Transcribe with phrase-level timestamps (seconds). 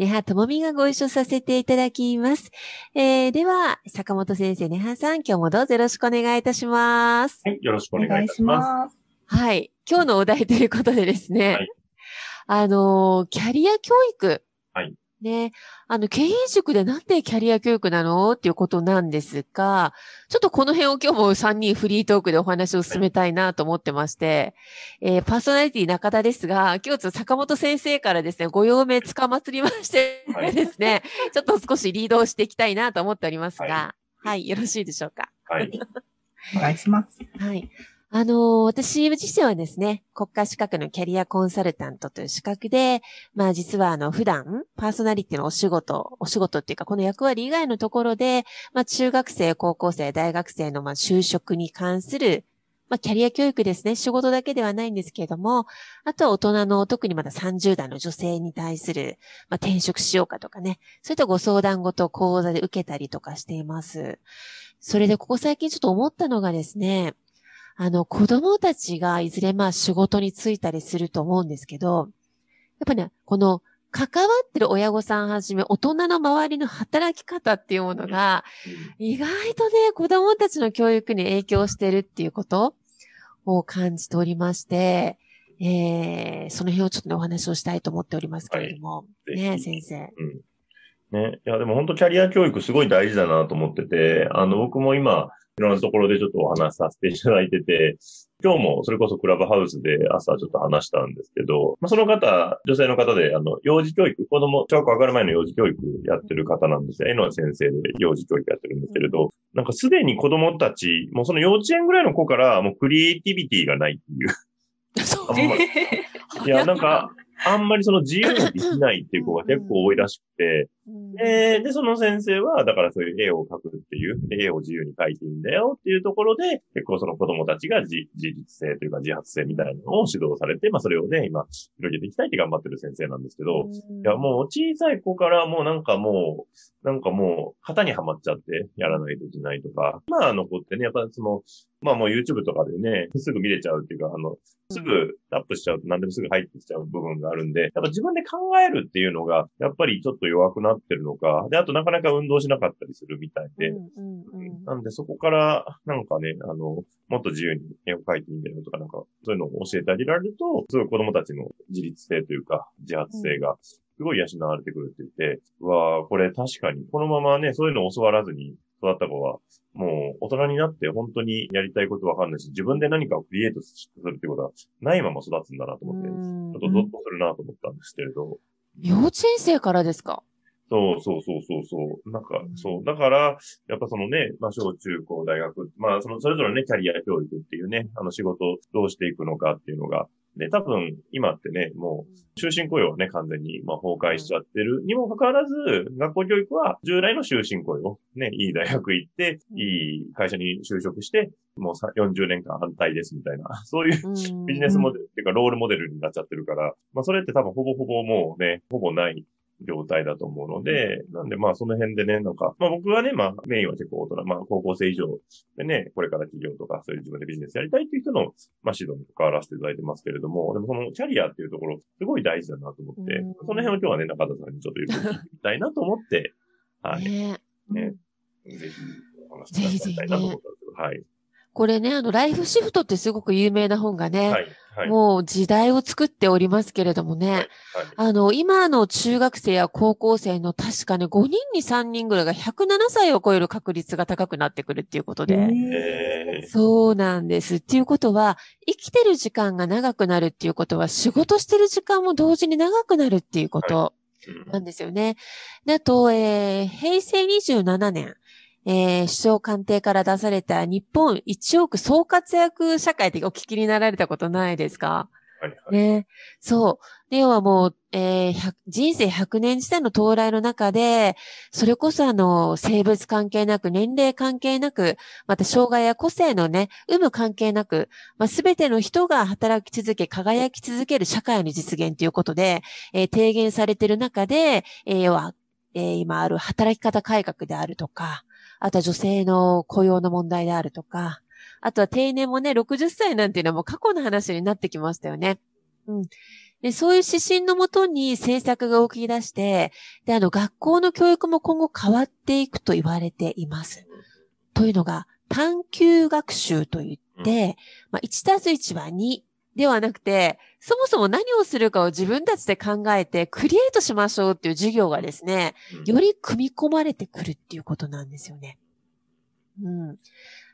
[0.00, 2.50] 根葉智美がご一緒させていただきます、
[2.94, 8.94] えー、では坂本先生根葉さん今日もどうぞよろしくお願いいたしますはい、よろしくお願いいたします。
[8.94, 8.98] す。
[9.26, 9.70] はい。
[9.86, 11.54] 今日のお題ということでですね。
[11.54, 11.68] はい
[12.52, 14.42] あのー、キャリア教育。
[14.72, 14.94] はい。
[15.20, 15.52] ね。
[15.88, 18.32] あの、経営塾でなんでキャリア教育なの？
[18.32, 19.92] っていうことなんですが、
[20.28, 24.54] ちょっとこの辺を今日も3人フリートークでお話を進めたいなと思ってまして、
[25.00, 35.30] えーパーソナリティ中田ですが、今日ちょっと坂本先生からですね、ご用命つかまつりましてはいですね、ちょっと少しリードをしていきたいなと思っておりますが、は、はいよろしいでしょうか？
[35.46, 35.70] はい。
[36.56, 37.18] お願いします。
[37.38, 37.70] はい。
[38.12, 43.02] あの私自身はですね、国家資格のキャリアコンサルタントという資格で、
[43.36, 52.44] まあ実はあの普段、パーソナリティのお仕事、お仕事っていうかこの役割以外のところで、まあ中学生、高校生、大学生のまあ就職に関する、
[52.88, 55.66] まあキャリア教育ですね、仕事だけではないんですけれども、
[56.02, 64.18] あとは大人の特にまだ30代の女性に対する、まあ転職しようかとかね、そういったご相談ごと講座で受けたりとかしています。
[64.80, 67.14] それでここ最近ちょっと思ったのがですね、
[67.82, 72.10] あの、子供たちがいずれまあ仕事に就いたりすると思うんですけど、
[72.78, 78.44] やっぱね、この関わってる親御さんはじめ大人の周りの働き方っていうものが、
[78.98, 82.74] 意外とね、子供たちの教育に影響してるっていうこと
[83.46, 85.18] を感じておりまして、
[85.58, 90.10] えー、その辺をちょっとね、お話をしたいと思っておりますけれども、はいね、先生。
[91.12, 91.30] うん。
[91.30, 91.40] ね。
[91.46, 97.98] いや、でも本当キャリア教育すごい大事だなと思ってて、あの、僕も今、いろんなところでちょっとお話しさせていただいてて、
[98.42, 105.76] 今日もそれこそクラブハウスで朝ちょっと話したんですけど、まあ、その方、女性の方で、あの、幼児教育、子供、小学校上がる前の幼児教育
[106.06, 107.10] やってる方なんですよ。
[107.10, 114.28] 江野先生で幼児教育やってるんですけれど、なんかすでに子供たち、もうその幼稚園ぐらいの子からもうクリエイティビティがないっていう。
[115.04, 117.10] そういや、なんか、
[117.46, 121.14] あんまりその自由にできないっていう子が結構多いらしくて、うん。
[121.20, 131.46] えーで、その先生は、だからそういう絵を描くっていう、絵を自由に描いていいんだよっていうところで、結構その子供たちが自自立性というか自発性みたいなのを指導されて、まあそれをね、今、
[131.76, 136.46] 広げていきたいって頑張ってる先生なんですけど、いや、もう小さい子からもうなんかも
[136.82, 141.42] う、なんかもう、型にはまっちゃってやらないといけないとか、まあの子ってね、やっぱその、
[141.82, 144.36] まあもう YouTube とかでね、すぐ見れちゃうっていうか、あの、
[144.70, 156.84] すぐタップしちゃうと何でもすぐ入ってきちゃう部分があるんで、やっぱ自分で考えるっていうのが、やっぱりちょっと弱くなってるのか、で、あとなかなか運動しなかったりするみたいで、うんうんうんなんでそこから、なんかね、あの、も
[157.18, 169.38] っと自由に絵を描いていいんだよとか、なんか、そういうのを教えてあげられると、すごい子供たちの自立性というか、自発性が、すごい養われてくるって言って、うわあこれ確かに、このままね、そういうのを教わらずに育った子は、
[169.74, 178.38] もう大人になって本当にやりたいことわかんないし、自分で何かをクリエイトするってことはないまま育つんだなと思って、ちうんょっとゾッとするなと思ったんですけれど、
[178.80, 180.22] 幼稚園生からですか？
[180.70, 182.10] そうそうそうそうそう。
[182.10, 182.84] なんかう、んそう。
[182.84, 183.36] だから、
[183.66, 194.82] やっぱそのね、まあ、小中高大学、まあ、その、それぞれね、キャリア教育っていうね、あの仕事をどうしていくのかっていうのが、で、多分、今ってね、もう、終身雇用はね、完全に、まあ、崩壊しちゃってる。
[194.84, 195.54] にもかかわらず、
[195.98, 199.58] 学校教育は従来の終身雇用、ね、いい大学行って、うん。
[199.58, 199.62] い
[200.08, 204.46] い会社に就職して、もうさ40年間反対ですみたいな、 そういううん。
[204.46, 209.24] ビジネスモデルっていうか、ロールモデルになっちゃってるから、まあ、それって多分ほぼほぼもうね、ほぼない
[209.66, 215.06] 状態だと思うので、なんでまあその辺でね、なんか、まあ僕はね、まあメインは結構大人、まあ高校生以上
[215.56, 223.34] でね、これから企業とかそういう自分でビジネスやりたいっていう人の、まあ指導に関わらせていただいてますけれども、でもそのキャリアっていうところ、すごい大事だなと思って、うん。
[223.34, 226.32] その辺を今日はね、中田さんにちょっとゆっくり聞いてみたいなと思って、
[226.82, 227.04] はい。
[227.04, 227.38] ね。
[227.70, 227.94] ね。
[228.46, 228.74] ぜひ
[229.30, 229.78] お話しい。
[229.80, 231.02] ただきたいなと思ったんですけど、はい。
[231.52, 234.46] これね、あの、ライフシフトってすごく有名な本がね、はい。
[234.76, 234.88] はい。
[234.88, 237.32] もう時代を作っておりますけれどもね。
[237.32, 237.48] はい。
[237.96, 245.34] あの、今の中学生や高校生の確かね、5人に3人ぐらいが107歳を超える確率が高くなってくるっていうことで。
[245.34, 247.56] えー、そうなんです。
[247.56, 253.92] っていうことは、生きてる時間が長くなるっていうことは、仕事してる時間も同時に長くなるっていうこと
[254.28, 255.16] うんなんですよね。
[255.64, 258.14] であと、えー平成27年、
[258.66, 265.08] えー首相官邸から出された日本1億総活躍社会ってお聞きになられたことないですか？
[265.40, 265.74] はいはい。
[265.74, 266.06] ね。
[266.40, 267.10] そう。
[267.10, 271.16] で、要はもう、えー100人生100年時代の到来の中で、
[271.50, 282.60] それこそあの、性別関係なく、年齢関係なく、また障害や個性のね、有無関係なく、まあ、全ての人が働き続け、輝き続ける社会の実現ということで、
[282.92, 285.34] えー提言されている中で、えー要は、
[285.74, 288.24] えー今ある働き方改革であるとか、
[288.60, 291.22] あとは女性の雇用の問題であるとか、
[291.60, 295.38] あとは定年もね、60歳なんていうのはもう過去の話になってきましたよね。
[295.86, 296.02] うん。
[296.62, 299.72] で、そういう指針のもとに政策が動き出して、
[300.04, 303.86] で、あの、学校の教育も今後変わっていくと言われています。
[304.52, 307.56] というのが、探究学習といって、
[307.90, 309.22] まあ、1たす1は2
[309.56, 318.58] ではなくて、そもそも何をするかを自分たちで考えて、クリエイトしましょうっていう授業がですね、うんより組み込まれてくるっていうことなんですよね。
[319.62, 319.98] うん。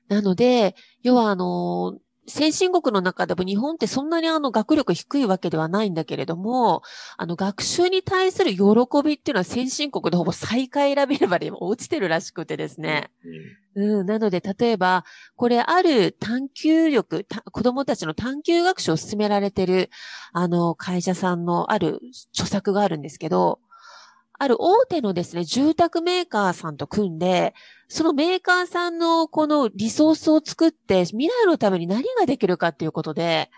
[0.09, 1.99] なので、要はあの、
[2.29, 6.83] 先進国の中でも日本ってそんなにあの学力低いわけではないんだけれども、
[7.17, 8.63] あの学習に対する喜
[9.05, 13.11] びっていうのは先進国でほぼ最下位レベルまで落ちてるらしくてですね。
[13.25, 14.07] うんうん。
[14.07, 15.05] なので、例えば、
[15.37, 19.91] これ、ある探究力、た子供たちの探究学習を進められてる、
[20.33, 22.01] あの、会社さんのある
[22.33, 23.61] 著作があるんですけど、
[24.39, 27.55] ある大手のですね、住宅メーカーさんと組んで、
[27.89, 33.51] そのメーカーさんのこのリソースを作って、未来のために何ができるかっていうことで、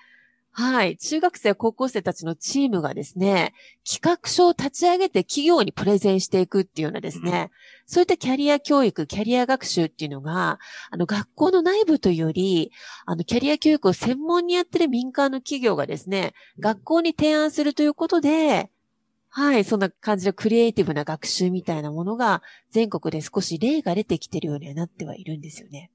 [0.60, 0.96] はい。
[0.96, 3.54] 中学生、高校生たちのチームがですね、
[3.88, 7.52] 企画書を立ち上げて企業にプレゼンしていくっていうようなですね、
[7.86, 10.58] そういったキャリア教育、キャリア学習っていうのが、
[10.90, 12.72] あの、学校の内部というより、
[13.06, 18.72] あの、キャリア教育を専門にやってる民間の企業がですね、学校に提案するということで、
[19.30, 25.90] はい、そんな感じのクリエイティブな学習みたいなものが、全国で少し例が出てきてるようにはなってはいるんですよね。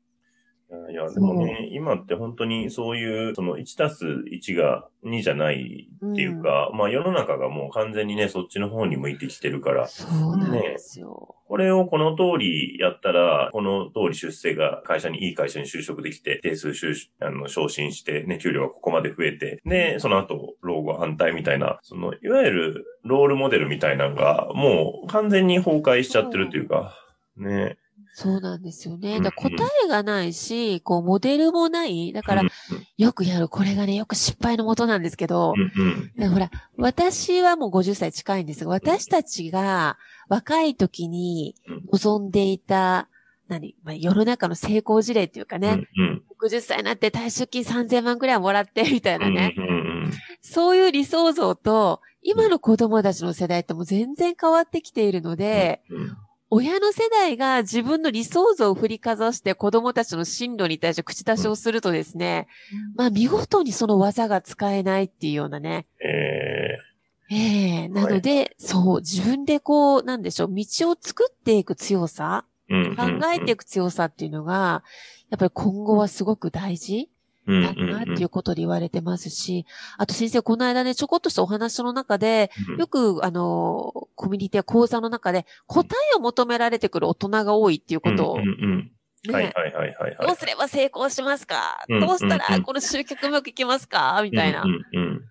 [0.92, 11.36] いや、でもね、今って本当にそういう、その1たす1が2じゃないっていうか、まあ世の中がもう完全にね、そっちの方に向いてきてるから、そうなんですよ。
[11.48, 26.96] これをこの通りやったら、この通り出世が会社に、いい会社に就職できて、定数就あの昇進して、ね、給料がここまで増えて、で、その後、老後反対みたいな、その、いわゆるロールモデルみたいなのが、もう完全に崩壊しちゃってるっていうか、
[27.38, 27.78] ね。
[28.16, 29.18] そうなんですよね。
[29.18, 29.50] うんだ答
[29.86, 32.14] えがないし、こう、モデルもない。
[32.14, 32.50] だからうん、
[32.98, 35.56] よくやる、これがね、よく失敗のもとなんですけど、
[36.20, 39.98] ほら、私はもう50歳近いんですが、私たちが
[40.30, 41.56] 若い時に
[41.92, 43.10] 望んでいた、
[43.48, 46.24] 何、まあ、世の中の成功事例っていうかね、うんうん。
[46.48, 49.56] 60歳になって退職金3000万くらいはもらって、みたいなね、
[50.42, 56.18] そういう理想像と、今の子供たちの世代ってもう全然変わってきているので、うん
[56.56, 62.48] 親の世代が自分の理想像を振りかざして子供たちの進路に対して口出しをするとですね、
[62.96, 65.88] まあ見事にその技が使えないっていうようなね。
[66.00, 66.78] え
[67.32, 67.88] ええ。
[67.88, 73.20] なので、そう、自分でこう、なんでしょう、道を作っていく強さ、ーうんうん。
[73.20, 74.84] 考えていく強さっていうのが、
[75.30, 77.13] やっぱり今後はすごく大事うん
[77.46, 79.66] だなっていうことで言われてますし、
[79.98, 82.78] あと先生、この間ね、ちょこっとしたお話の中で、うん。
[82.78, 88.54] よく、あの、コミュニティや講座の中で、答えを求められてくる大人が多いっていうことを、はいね、
[89.32, 90.18] はいはいはいはい。
[90.28, 91.86] どうすれば成功しますか？
[91.88, 94.20] うんどうしたらうんこの集客うまくいきますか？
[94.24, 94.64] みたいな。
[94.64, 94.68] う。
[94.68, 95.22] んうん。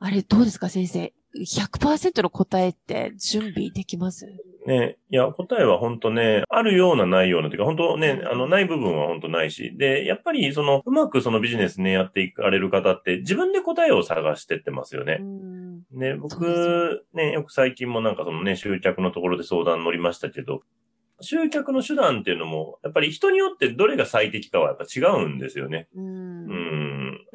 [0.00, 1.12] あれ、どうですか、先生？
[1.38, 4.26] 100%の答えって準備できます？
[4.26, 4.56] うん。
[4.66, 15.24] ね、いや、答えは本当ね、あるようなないようなっていうか、本当ね、あの、ない部分は本当ないし、で、やっぱりその、うまくそのビジネスね、やっていかれる方って、自分で答えを探してってますよねう。
[15.24, 15.82] ん。
[15.92, 20.62] ね、僕、ね、よく最近もなんかそのね、集客のところで相談乗りましたけど、
[21.20, 25.88] 集客の手段っていうのも、やっぱり人によってどれが最適かはやっぱ違うんですよね。
[25.94, 26.00] う。
[26.00, 26.65] うんん。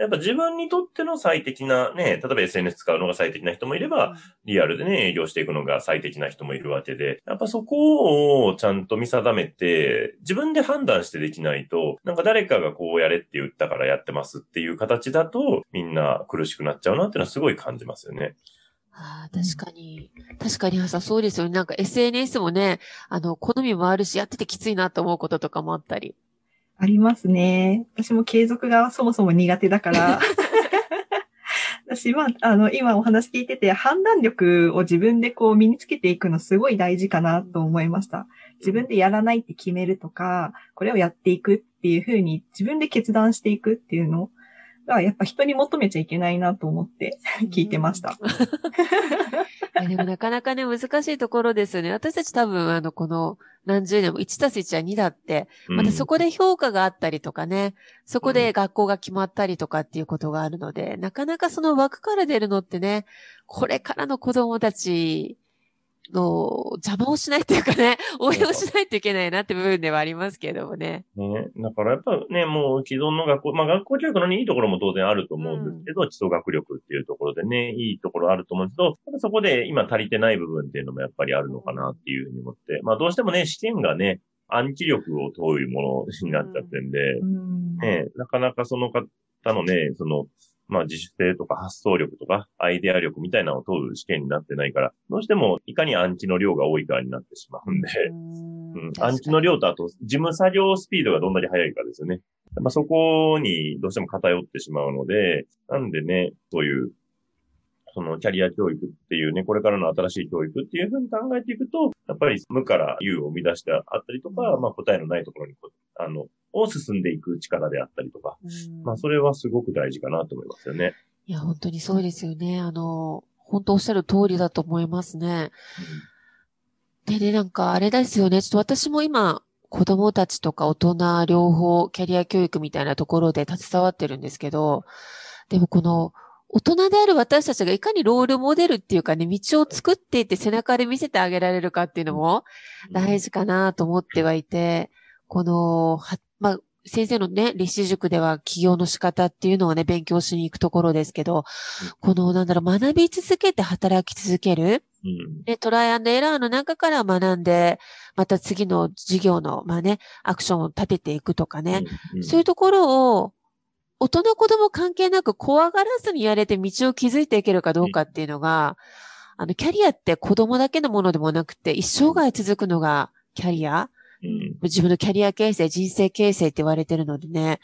[0.02, 4.16] やっぱ自分にとっての最適なね、例えば SNS 使うのが最適な人もいれば、
[4.46, 18.36] リアルでね、営業していくのが最適な人もいるわけで、やっぱそこをちゃんと見定めて、自分で判断してできないと、なんか誰かがこうやれって言ったからやってますっていう形だと、みんな苦しくなっちゃうなっていうのはすごい感じますよね。
[18.94, 20.10] ああ、確かに。
[20.40, 21.52] 確かに、朝そうですよね。
[21.54, 26.16] なんか SNS もね、あの、好みもあるし、やっててきついなと思うこととかもあったり。
[26.82, 27.86] ありますね。
[27.94, 30.20] 私も継続がそもそも苦手だから。
[31.86, 38.28] 私は、あの、今お話聞いてて、判断力を自分でこう身につけていくのすごい大事かなと思いました。
[38.62, 44.32] 自分でやらないって決めるとか、これをやっていくっていうふうに自分で決断していくっていうの
[44.94, 47.18] が、やっぱ人に求めちゃいけないなと思って
[47.52, 48.18] 聞いてました。
[49.88, 51.92] でもなかなかね、難しいところですよね。
[51.92, 57.74] 私たち多分、あの、この何十年も1たす1は2だって、またそこで評価があったりとかね、
[58.06, 63.06] そこで学校が決まったりとかっていうことがあるので、なかなかその枠から出るのってね、
[63.46, 65.38] これからの子供たち
[66.14, 71.06] の邪魔をしないっていうかね、 応援をしないといけないなって部分ではありますけどもね。
[71.16, 71.50] ね。
[71.58, 89.08] だからやっぱね、もう既存の学校、まあ学校教育のいいところも当然あると思うんですけど、うん、基礎学力っていうところでね、いいところあると思うんですけど、そこで今足りてない部分っていうのもやっぱりあるのかなっていうふうに思って、まあどうしてもね、試験がね、暗記力を問うものになっちゃってんで、うん、ね、なかなかその方
[89.54, 90.26] のね、その、
[90.72, 102.22] まあ自主性とか発想力とかアイデア力みたいなのを問う試験になってないから、どうしてもいかに暗記の量が多いかになってしまうんで、うん、暗記の量とあと事務作業スピードがどんだけ速いかですよね。
[102.56, 106.92] まあそこにどうしても偏ってしまうので、なんでね、そういう
[107.94, 115.56] そのキャリア教育っていうね、これからの新しい教育っていうふうに考えていくと、やっぱり無から有を生み出してあったりとか、まあ答えのないところに、
[116.00, 118.38] あの、を進んでいく力であったりとか、
[118.84, 120.94] まあそれはすごく大事かなと思いますよね。
[121.28, 122.60] いや、本当にそうですよね。
[122.60, 125.52] あの、本当おっしゃる通りだと思いますね。
[127.08, 128.42] うん、でね、なんかあれですよね。
[128.42, 134.84] ちょっと私も今、子供たちとか大人両方キャリア教育みたいなところで携わってるんですけど、
[135.48, 136.14] でもこの
[136.50, 142.44] 大人である私たちがいかにロールモデルっていうかね、道を作っていって背中で見せてあげられるかっていうのも
[142.92, 144.92] 大事かなと思ってはいて、
[145.28, 146.20] この、は、まあ、
[146.86, 151.44] 先生のね、立志塾では起業の仕方っていうのをね、勉強しに行くところですけど、
[152.00, 154.84] この、なんだろう、学び続けて働き続ける？
[155.04, 157.80] うん、で、トライアンドエラーの中から学んで、
[158.16, 161.84] また次の授業の、まあね、アクションを立てていくとかね、
[162.14, 163.34] うんうん、そういうところを、
[164.00, 168.76] 大人子供関係なく怖がらずにやれて道を築いていけるかどうかっていうのが、
[169.38, 173.90] あの、キャリアって子供だけのものでもなくて、一生涯続くのがキャリア。
[174.24, 177.60] うん、自分のキャリア形成、人生形成って言われてるのでね。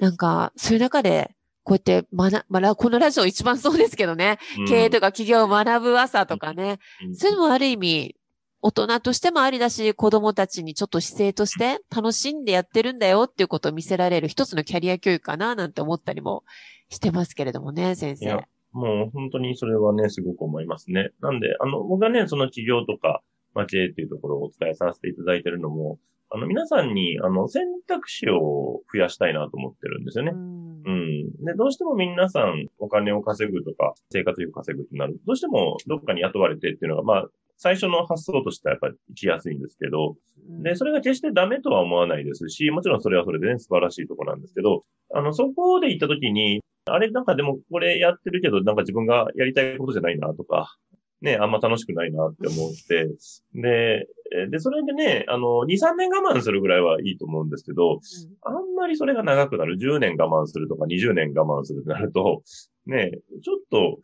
[0.00, 4.38] なんか、そういう中で、こうやって学、まあ、このラジオ一番そうですけどね。
[4.58, 6.78] うん、経営とか企業を学ぶ朝とかね。
[7.06, 8.16] うん、そういうのもある意味、
[8.60, 16.42] 大人としてもありだし、子供たちにちょっと姿勢として楽しんでやってるんだよっていうことを見せられる一つのキャリア教育かななんて思ったりも
[16.88, 18.24] してますけれどもね、先生。
[18.24, 18.40] いや、
[18.72, 21.10] もう本当にそれはね、すごく思いますね。
[21.20, 23.22] なんで、あの、僕がね、その企業とか、
[23.58, 25.98] まあ、知恵っていうところをお伝えさせていただいているのも、
[26.30, 30.30] あの、皆さんに、あの、選択肢を増やしたいなと思ってるんですよね。
[30.32, 31.44] うん。
[31.44, 35.18] で、どうしても皆さんお金を稼ぐとか、生活費を稼ぐってなる。
[35.26, 40.14] どうしてもどっかに雇われてっていうのが、まあ、最初の発想としてはやっぱり行きやすいんですけど、
[40.62, 50.76] で、それが決してダメとは思わないですし、もちろんそれはそれでね、素晴らしいところなんですけど、あの、そこで行った時に、あれなんかでもこれやってるけど、なんか自分がやりたいことじゃないなとか、
[51.20, 53.08] ね、あんま楽しくないなって思って、
[53.54, 54.06] で、
[54.50, 58.00] で、それでね、あの、2、3年我慢するぐらいはいいと思うんですけど、うん、
[58.42, 62.42] あんまりそれが長くなる、10年我慢するとか20年我慢するとなると、
[62.86, 63.10] ね、
[63.42, 63.98] ちょっと、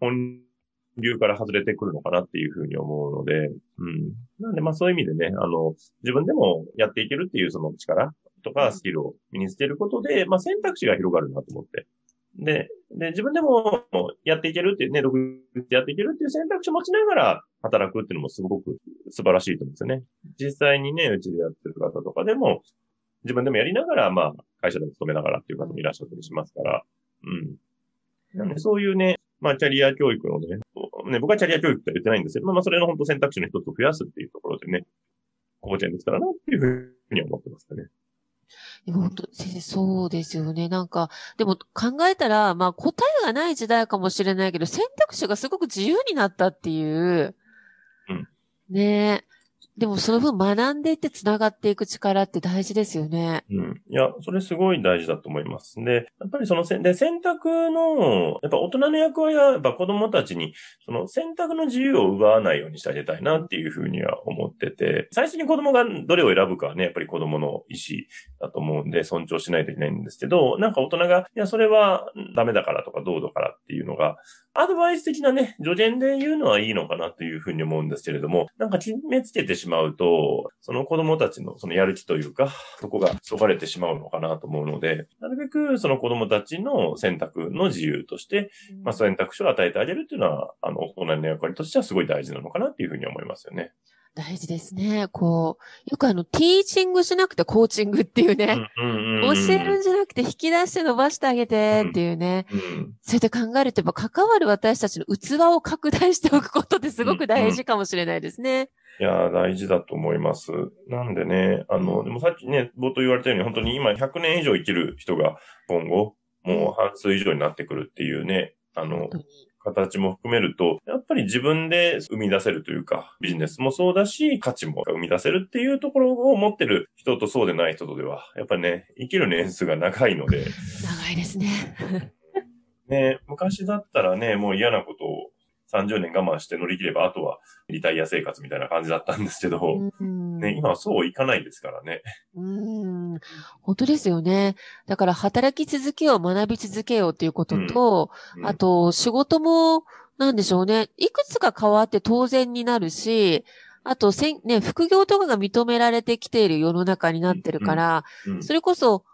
[0.00, 0.40] 本
[0.98, 3.48] 流から外れてくるのかなっていうふうに思うので、
[3.78, 4.12] うん。
[4.40, 11.86] なんで、まあそういう意味でね、あの、自分でもやっていけるっていうその力とかスキルを身につけることで、まあ選択肢が広がるなと思って。
[12.38, 13.84] で、で、自分でも
[14.24, 15.14] やっていけるっていうね、独
[15.54, 18.78] 立やっていけるっていう選択肢を持ちながら働くっていうのもすごく
[19.10, 20.04] 素晴らしいと思うんですよね。
[20.40, 22.62] 実際にね、うちでやってる方とかでも、
[23.24, 26.82] 自分でもやりながら、まあ、会社でも勤めながらっていう方もいらっしゃったりしますから、
[27.24, 28.38] うん。
[28.38, 30.60] なんで、そういうね、まあ、キャリア教育のね、
[31.10, 34.84] ね、僕はキャリア教育って言ってないんですけど、まあ、それの本当選択肢の一つを増やすっていうところでね、
[35.60, 36.66] ここちゃんできたらなっていうふ
[37.10, 37.88] うに思ってますかね。
[38.86, 40.68] でも本当、先生、そうですよね。
[40.68, 47.34] なんか、でも考えたら、まあ答えがない時代かもしれないけど、選択肢がすごく自由になったっていう。
[48.08, 48.28] うん。
[48.70, 49.24] ねえ。
[49.78, 53.44] でもその分学んでいって繋がっていく力って大事ですよね。
[53.48, 53.80] うん。
[53.88, 55.76] いや、それすごい大事だと思います。
[55.76, 60.52] で、やっぱりそのせ、で、選択の、やっぱ大人の役割は、やっぱ子供たちに、
[60.84, 67.62] その選択の自由を奪わないようにしてあげたいなっていうふうには思ってて、最初に子供がどれを選ぶかはね、やっぱり子供の意思
[68.40, 74.16] だと思うんで、尊重しないといけないんですけど、なんか大人が、いや、それはダメだからとかどうだからっていうのが、
[74.54, 88.50] アドバイス的なね、助言で言うのはいいのかなというふうに思うんですけれども、なんか決めつけてしまうしまうと、その子供たちのそのやる気というか、そこがそがれてしまうのかなと思うので、なるべくその子供たちの選択の自由として、
[88.82, 93.72] まあ選択肢を与えてあげるっていうのは、あの、大人の役割としてはすごい大事なのかなっていうふうに思いますよね。
[94.18, 95.06] 大事ですね。
[95.12, 98.68] こう、よくあの、ティーチングしなくてコーチングっていうね。
[98.76, 102.46] 教えるんじゃなくて引き出して伸ばしてあげてっていうね。
[102.52, 108.70] うん、そうやって考えると、やっぱ関わる私たちの器を拡大しておくことってすごく大事かもしれないですね。
[109.00, 110.50] いや大事だと思います。
[110.88, 115.36] なんでね、あの、でもさっきね、冒頭言われたように、本当に今100年以上生きる人が
[115.68, 119.08] 今後、もう半数以上になってくるっていうね、あの、
[119.72, 130.44] 形も含めると、やっぱり自分で生み出せるというか、ビジネスもそうだし、価値も生み出せるっていうところを持ってる人とそうでない人とでは、やっぱりね、生きる年数が長いので。
[131.06, 131.48] 長いですね。
[132.88, 135.30] ね、昔だったらね、もう嫌なことを
[135.72, 139.60] 30年我慢して乗り切れば、あとはリタイア生活みたいな感じだったんですけど、
[140.00, 142.02] ね、今はそういかないですからね。
[142.34, 143.20] うん。
[143.60, 144.56] 本当ですよね。
[144.86, 149.84] だから働き続けよう、学び続けようということと、うんうん、あと仕事も、
[150.18, 150.88] なんでしょうね。
[150.96, 153.44] いくつか変わって当然になるし、
[153.84, 159.04] あと、せん、ね、副業とかが認められてきている世の中になってるから、うんうん、それこそ、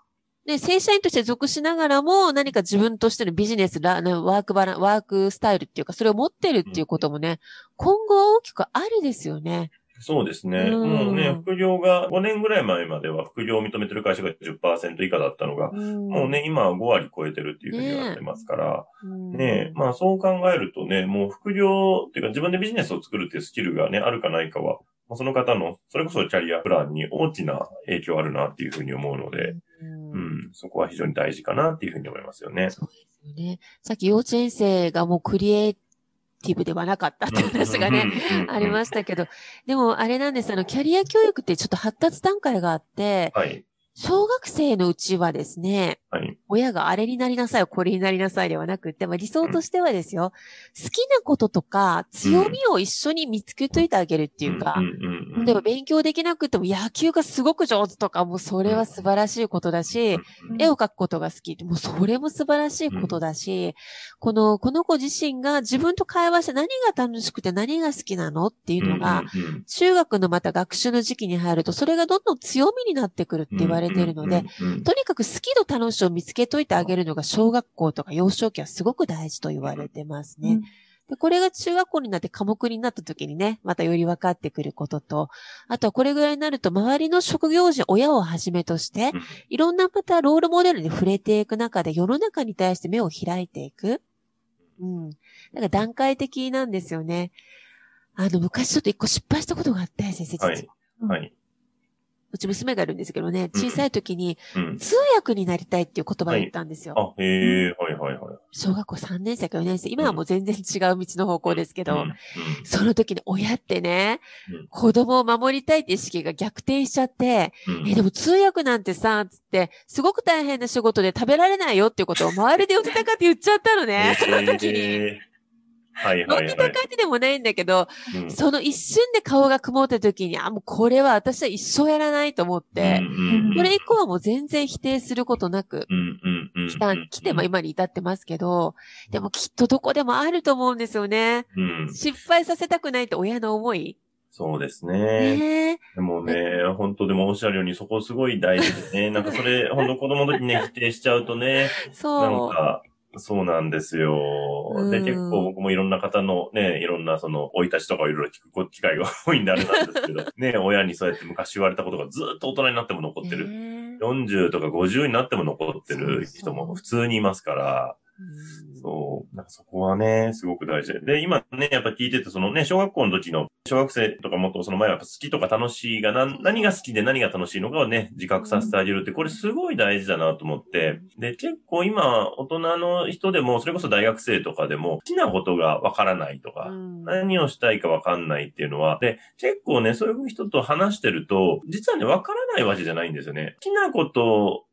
[0.47, 7.41] ね、正社員として属しながらも何か自分としてのビジネス、ワークバラン、ワークスタイルっていうか、それを持ってるっていうこともね、
[7.77, 8.69] 今後大きくあ
[9.01, 9.71] りですよね。
[10.01, 10.59] そうですね。
[10.71, 24.79] うん、もうね、副業が5年ぐらい前までは副業を認めてる会社が10%以下だったのが、うん、もうね、今は5割超えてるっていうふうに言われてますから、ね、ねまあそう考えるとね、もう副業っていうか自分でビジネスを作るっていうスキルがね、あるかないかは、
[25.17, 32.71] その方の、それこそキャリアプランに大きな影響あるなっていうふうに思うので、うん、うん、そこは非常に大事かなっていうふうに思いますよね。
[32.71, 33.59] そうですよね。
[33.83, 35.75] さっき幼稚園生がもうクリエイ
[36.45, 38.05] ティブではなかったって話がね、
[38.49, 39.27] ありましたけど、
[39.67, 43.65] でもあれなんです、あの、キャリア教育ってちょっと発達段階があって、はい。
[43.97, 50.33] 小学生のうちはですね、はい、親があれになりなさい、これになりなさいではなくて、まあ、理想としてはですよ、
[50.77, 54.77] うん、好きなこととか強みを一緒に見つけといてあげるっていうか、
[55.45, 60.19] 例えば勉強できなくても野球がすごく上手とか、もうそれは素晴らしいことだし、
[60.59, 63.75] 絵を描くことが好き、もうそれも素晴らしいことだし、
[64.19, 69.23] この、この子自身が自分と会話して何が楽しくて何が好きなのっていうのが、
[69.69, 74.45] 中学のまた学習の時期に入ると、それがどんどん強みになってくるって言われれているので、
[74.83, 80.61] とにかく好きと楽しを見つけといてあげるのが小学校とか幼少期はすごく大事と言われてますね。
[81.09, 85.29] で、これが中学校になって科目になった時にね、またより分かってくることと、
[85.69, 89.13] あとはこれぐらいになると周りの職業人、親をはじめとして、
[89.51, 94.01] いろんなまたロールモデルに触れていく中で世の中に対して目を開いていく。
[94.81, 95.11] うん。
[95.11, 97.33] だから段階的なんですよね。
[98.15, 100.75] あの、昔ちょっと一個失敗したことがあって、先生実は。
[101.07, 101.21] はい。
[101.21, 101.35] はい。
[102.35, 104.37] うち娘がいるんですけどね、小さい時に、
[104.79, 106.95] 通訳になりたいっていう言葉を言ったんですよ。
[106.95, 108.37] はい、あ、へえ、はいはいはい。
[108.51, 112.15] 小学校3年生か4年生、今はもう全然違う道の方向ですけど、うん
[112.65, 114.21] その時に親ってね、
[114.69, 117.53] 子供を守りたいって意識が逆転しちゃって、
[117.87, 125.21] え、でも通訳なんてさ、つって、すごく大変な仕事で食べられないよっていうことを周りで寄せたかって言っちゃったのね、その時に。
[125.95, 126.39] はいはい、はい。
[126.41, 127.89] 飲んでた感じでもないんだけど、
[128.23, 133.01] うん、その一瞬で顔が曇った時に、あ、もうこれは私は一生やらないと思って、
[133.57, 135.87] これ以降はもう全然否定することなく、
[136.69, 138.75] 来た、来ても今に至ってますけど、
[139.11, 141.47] でもきっとどこでもあると思うんですよね。
[141.57, 143.97] うん、失敗させたくないって親の思い。
[144.37, 145.37] そうですね。
[145.37, 146.35] ねでもね、
[146.77, 149.11] 本当でもおっしゃるようにそこすごい大事ですね。
[149.11, 152.21] なんかそれ、本当子供の時にね、否定しちゃうとね、 そう。
[152.23, 152.83] なんか、
[153.19, 154.19] そうなんですよ。
[154.91, 163.47] で、結構僕もいろんな方のね、いろんなその、生い立ちとかいろいろ聞く機会が多いんであれなんですけど、 ね、親にそうやって昔言われたことがずっと大人になっても残ってる。
[164.01, 167.97] 40とか50になっても残ってる人も普通にいますから、
[168.81, 169.37] そう。
[169.37, 171.01] なんかそこはね、すごく大事で。
[171.01, 181.01] で、今ね、やっぱ聞いてて、そのね、小学校の時の、小学生とかもっとその前は好きとか楽しいが何、何が好きで何が楽しいのかをね、自覚させてあげるって、これすごい大事だなと思って。
[181.19, 186.71] で、結構今、大人の人でも、それこそ大学生とかでも、好きなことがわからないとか、
[187.05, 193.57] 何をしたいかわかんないっていうのは、で、結構ね、そういう人と話してると、実はね、わからないわけじゃないんですよね。
[193.57, 194.67] 好きなこと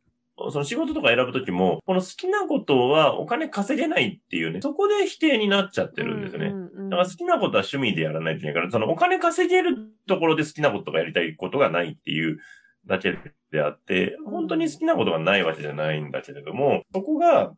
[0.50, 6.54] その仕事とか選ぶときも、この好きなことはお金稼げないっていうね、そこで否定になっちゃってるんですよね。
[6.90, 9.78] だから好きなことは趣味でやらないといけないから、そのお金稼げる
[10.08, 12.40] ところで好きなことがやりたいことがないっていう
[12.88, 13.18] だけ
[13.52, 17.54] であって、本当に好きなことがないわけじゃないんだけれども、そこが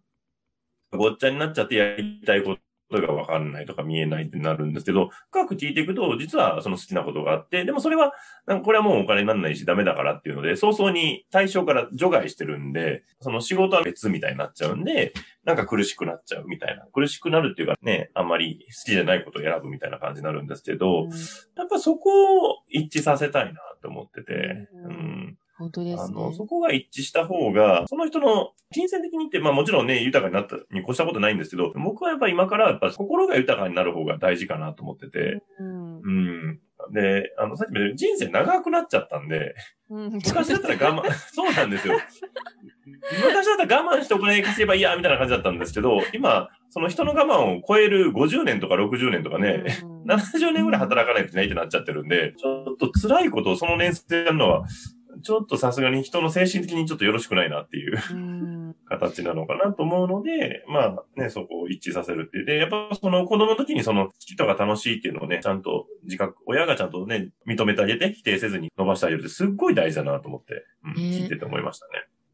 [0.91, 2.57] ごっちゃになっちゃってやりたいこ
[2.93, 8.13] とそれがわかんないとか見えないってなるんですけど、深く聞いていくと、実はその好きなことがあって、でもそれは、
[8.45, 16.85] なんかこれはもうお金にならないしダメだからっていうので、早々に対象から除外してるんで、その仕事は別みたいになっちゃうんで、なんか苦しくなっちゃうみたいな。
[16.93, 21.07] 苦しくなるっていうかね、あんまり好きじゃないことを選ぶみたいな感じになるんですけど、
[21.57, 24.33] やっぱそこを一致させたいなって思ってて、
[24.73, 25.37] ううんん。
[25.57, 26.03] 本当ですね。
[26.03, 36.59] あの、そこが一致した方が、その人の金銭的にって、まあもちろんね、豊かになったに越したことないんですけど、僕はやっぱ今からやっぱ心が豊かになる方が大事かなと思ってて、うんうん。
[36.91, 39.55] で、あの、さっきも人生長くなっちゃったんで、
[39.89, 41.95] うん昔だったら我慢、 そうなんですよ。
[43.23, 54.65] 昔だったら我慢してお金稼げばいいや、みたいな感じだったんですけど、今、その人の我慢を超える50年とか60年とかね、うん 70年ぐらい働かないといけないってなっちゃってるんで、ちょっと辛いことをその年数でやるのは、
[55.23, 62.45] ちょっとさすがに人の精神的にちょっとよろしくないなっていううん形なのかなと思うので、まあね、そこを一致させるっていう。
[62.45, 71.91] で、やっぱその子供の時にその好きとか楽しいっていうのをね、ちゃんと自覚、親がちゃんとね、認めてあげて否定せずに伸ばしてあげるってすっごい大事だなと思って、うん、ね聞いてて思いましたね。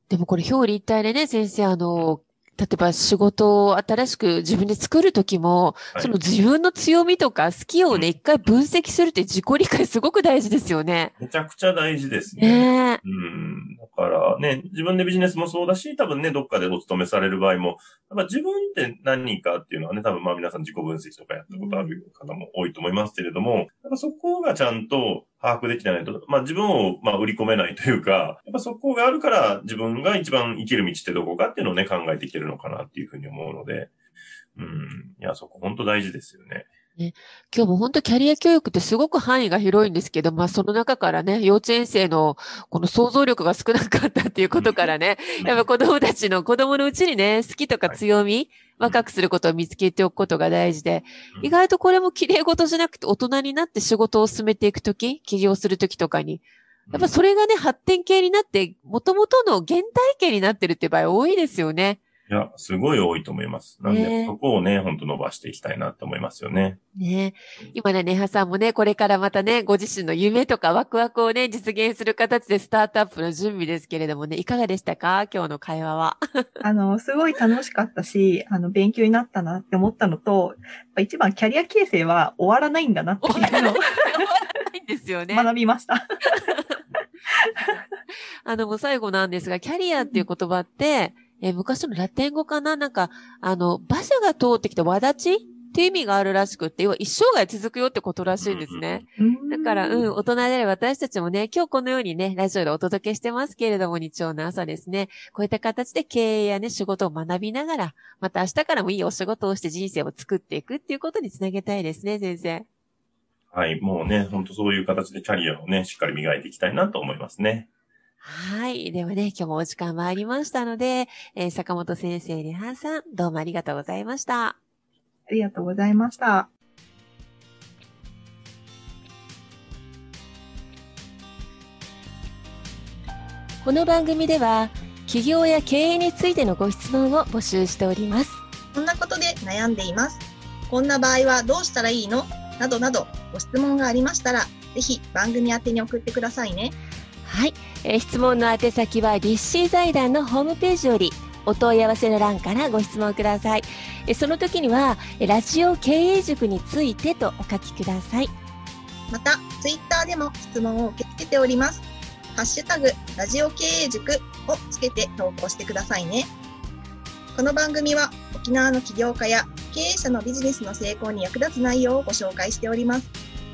[0.10, 2.21] でもこれ表裏一体でね、先生、あの、
[2.60, 11.13] 例えば仕事を新しく自分で作るときも、はいその自分の強みとか好きをね、うん一回分析するって自己理解すごく大事ですよね。
[11.19, 12.48] めちゃくちゃ大事ですね。
[12.48, 13.08] ねえ。
[13.08, 13.78] うん。
[13.78, 17.78] だからね、自分でビジネスもそうだし、多分ね、どっかでお勤めされる場合も、やっ
[18.17, 33.89] ぱ自分って何かっていうのはね、多分まあ皆さん自己分析とかやったことある方も多いと思いますけれども、やっぱそこがちゃんと把握できてないと、まあ自分をまあ売り込めないというか、やっぱそこがあるから自分が一番生きる道ってどこかっていうのをね、考えていけるのかなっていうふうに思うので、
[34.58, 35.15] うん。
[35.19, 36.65] いや、そこ本当大事ですよね。
[36.97, 42.36] 今日も本当キャリア教育ってすごく範囲が広いんですけど、まあその中からね、幼稚園生の
[42.69, 51.04] この想像力が少なかったっていうことからね、 やっぱ子供たちの子供のうちにね、好きとか強み、若くすることを見つけておくことが大事で、
[51.38, 51.45] うん。
[51.45, 56.41] 意外とこれも綺麗事じゃなくて大人になって仕事を進めていくとき、起業するときとかに、
[56.91, 59.84] やっぱそれがね、発展系になって、元々の原体
[60.19, 61.99] 験になってるって場合多いですよね。
[62.32, 63.80] いや、すごい多いと思います。
[63.82, 66.78] なんねで、そこをね、本当伸ばしていきたいなって思いますよね。
[66.96, 67.34] ね
[67.74, 75.26] 今ね、ネハさんもね、これからまたね、ご自身の夢とかワクワクをね、実現する形でスタートアップの準備ですけれどもね、いかがでしたか？
[75.34, 76.18] 今日の会話は。
[76.62, 83.80] あの、すごい楽しかったし、あの、勉強になったなって思ったのと、やっぱ一番キャリア形成は終わらないんだなっていうのをな
[84.76, 85.34] いんですよね。
[85.34, 86.08] 学びました。
[88.44, 92.75] あの、もう最後なんですが、キャリアっていう言葉って、えー昔のラテン語かな？
[92.75, 93.10] なんか、
[93.41, 99.06] あの、馬車が通ってきた輪立ちっていう意味があるらしくって、要は一生涯続くよってことらしいんですね。
[99.52, 112.65] だから、うん、大人である私たちもね、今日このようにね、ラジオでお届けしてますけれども、日曜の朝ですね、こういった形で経営やね、仕事を学びながら、また明日からもいいお仕事をして人生を作っていくっていうことにつなげたいですね、先生。
[113.52, 117.69] はい、もうね、本当そういう形でキャリアをね、しっかり磨いていきたいなと思いますね。
[118.21, 118.91] はい。
[118.91, 124.47] ではね、今日もお時間参りましたので、えー坂本先生、リハさん、どうもありがとうございました。
[124.47, 124.55] あ
[125.32, 126.49] りがとうございました。
[133.63, 134.69] この番組では、
[135.05, 138.32] 企業や経営についてのご質問を募集しております。
[138.75, 140.19] こんなことで悩んでいます。
[140.69, 142.25] こんな場合はどうしたらいいの？
[142.60, 144.41] などなどご質問がありましたら、
[144.75, 146.71] ぜひ番組宛てに送ってくださいね。
[147.30, 151.12] はい、えー質問の宛先は立志財団のホームページより
[151.46, 153.62] お問い合わせの欄からご質問ください。
[154.08, 158.30] えーその時には、えラジオ経営塾についてとお書きください。
[159.12, 161.82] また、ツイッターでも質問を受け付けております。
[162.36, 164.12] ハッシュタグ、ラジオ経営塾
[164.48, 166.26] をつけて投稿してくださいね。
[167.36, 173.29] この番組は沖縄の起業家や経営者のビジネスの成功に役立つ内容をご紹介しております。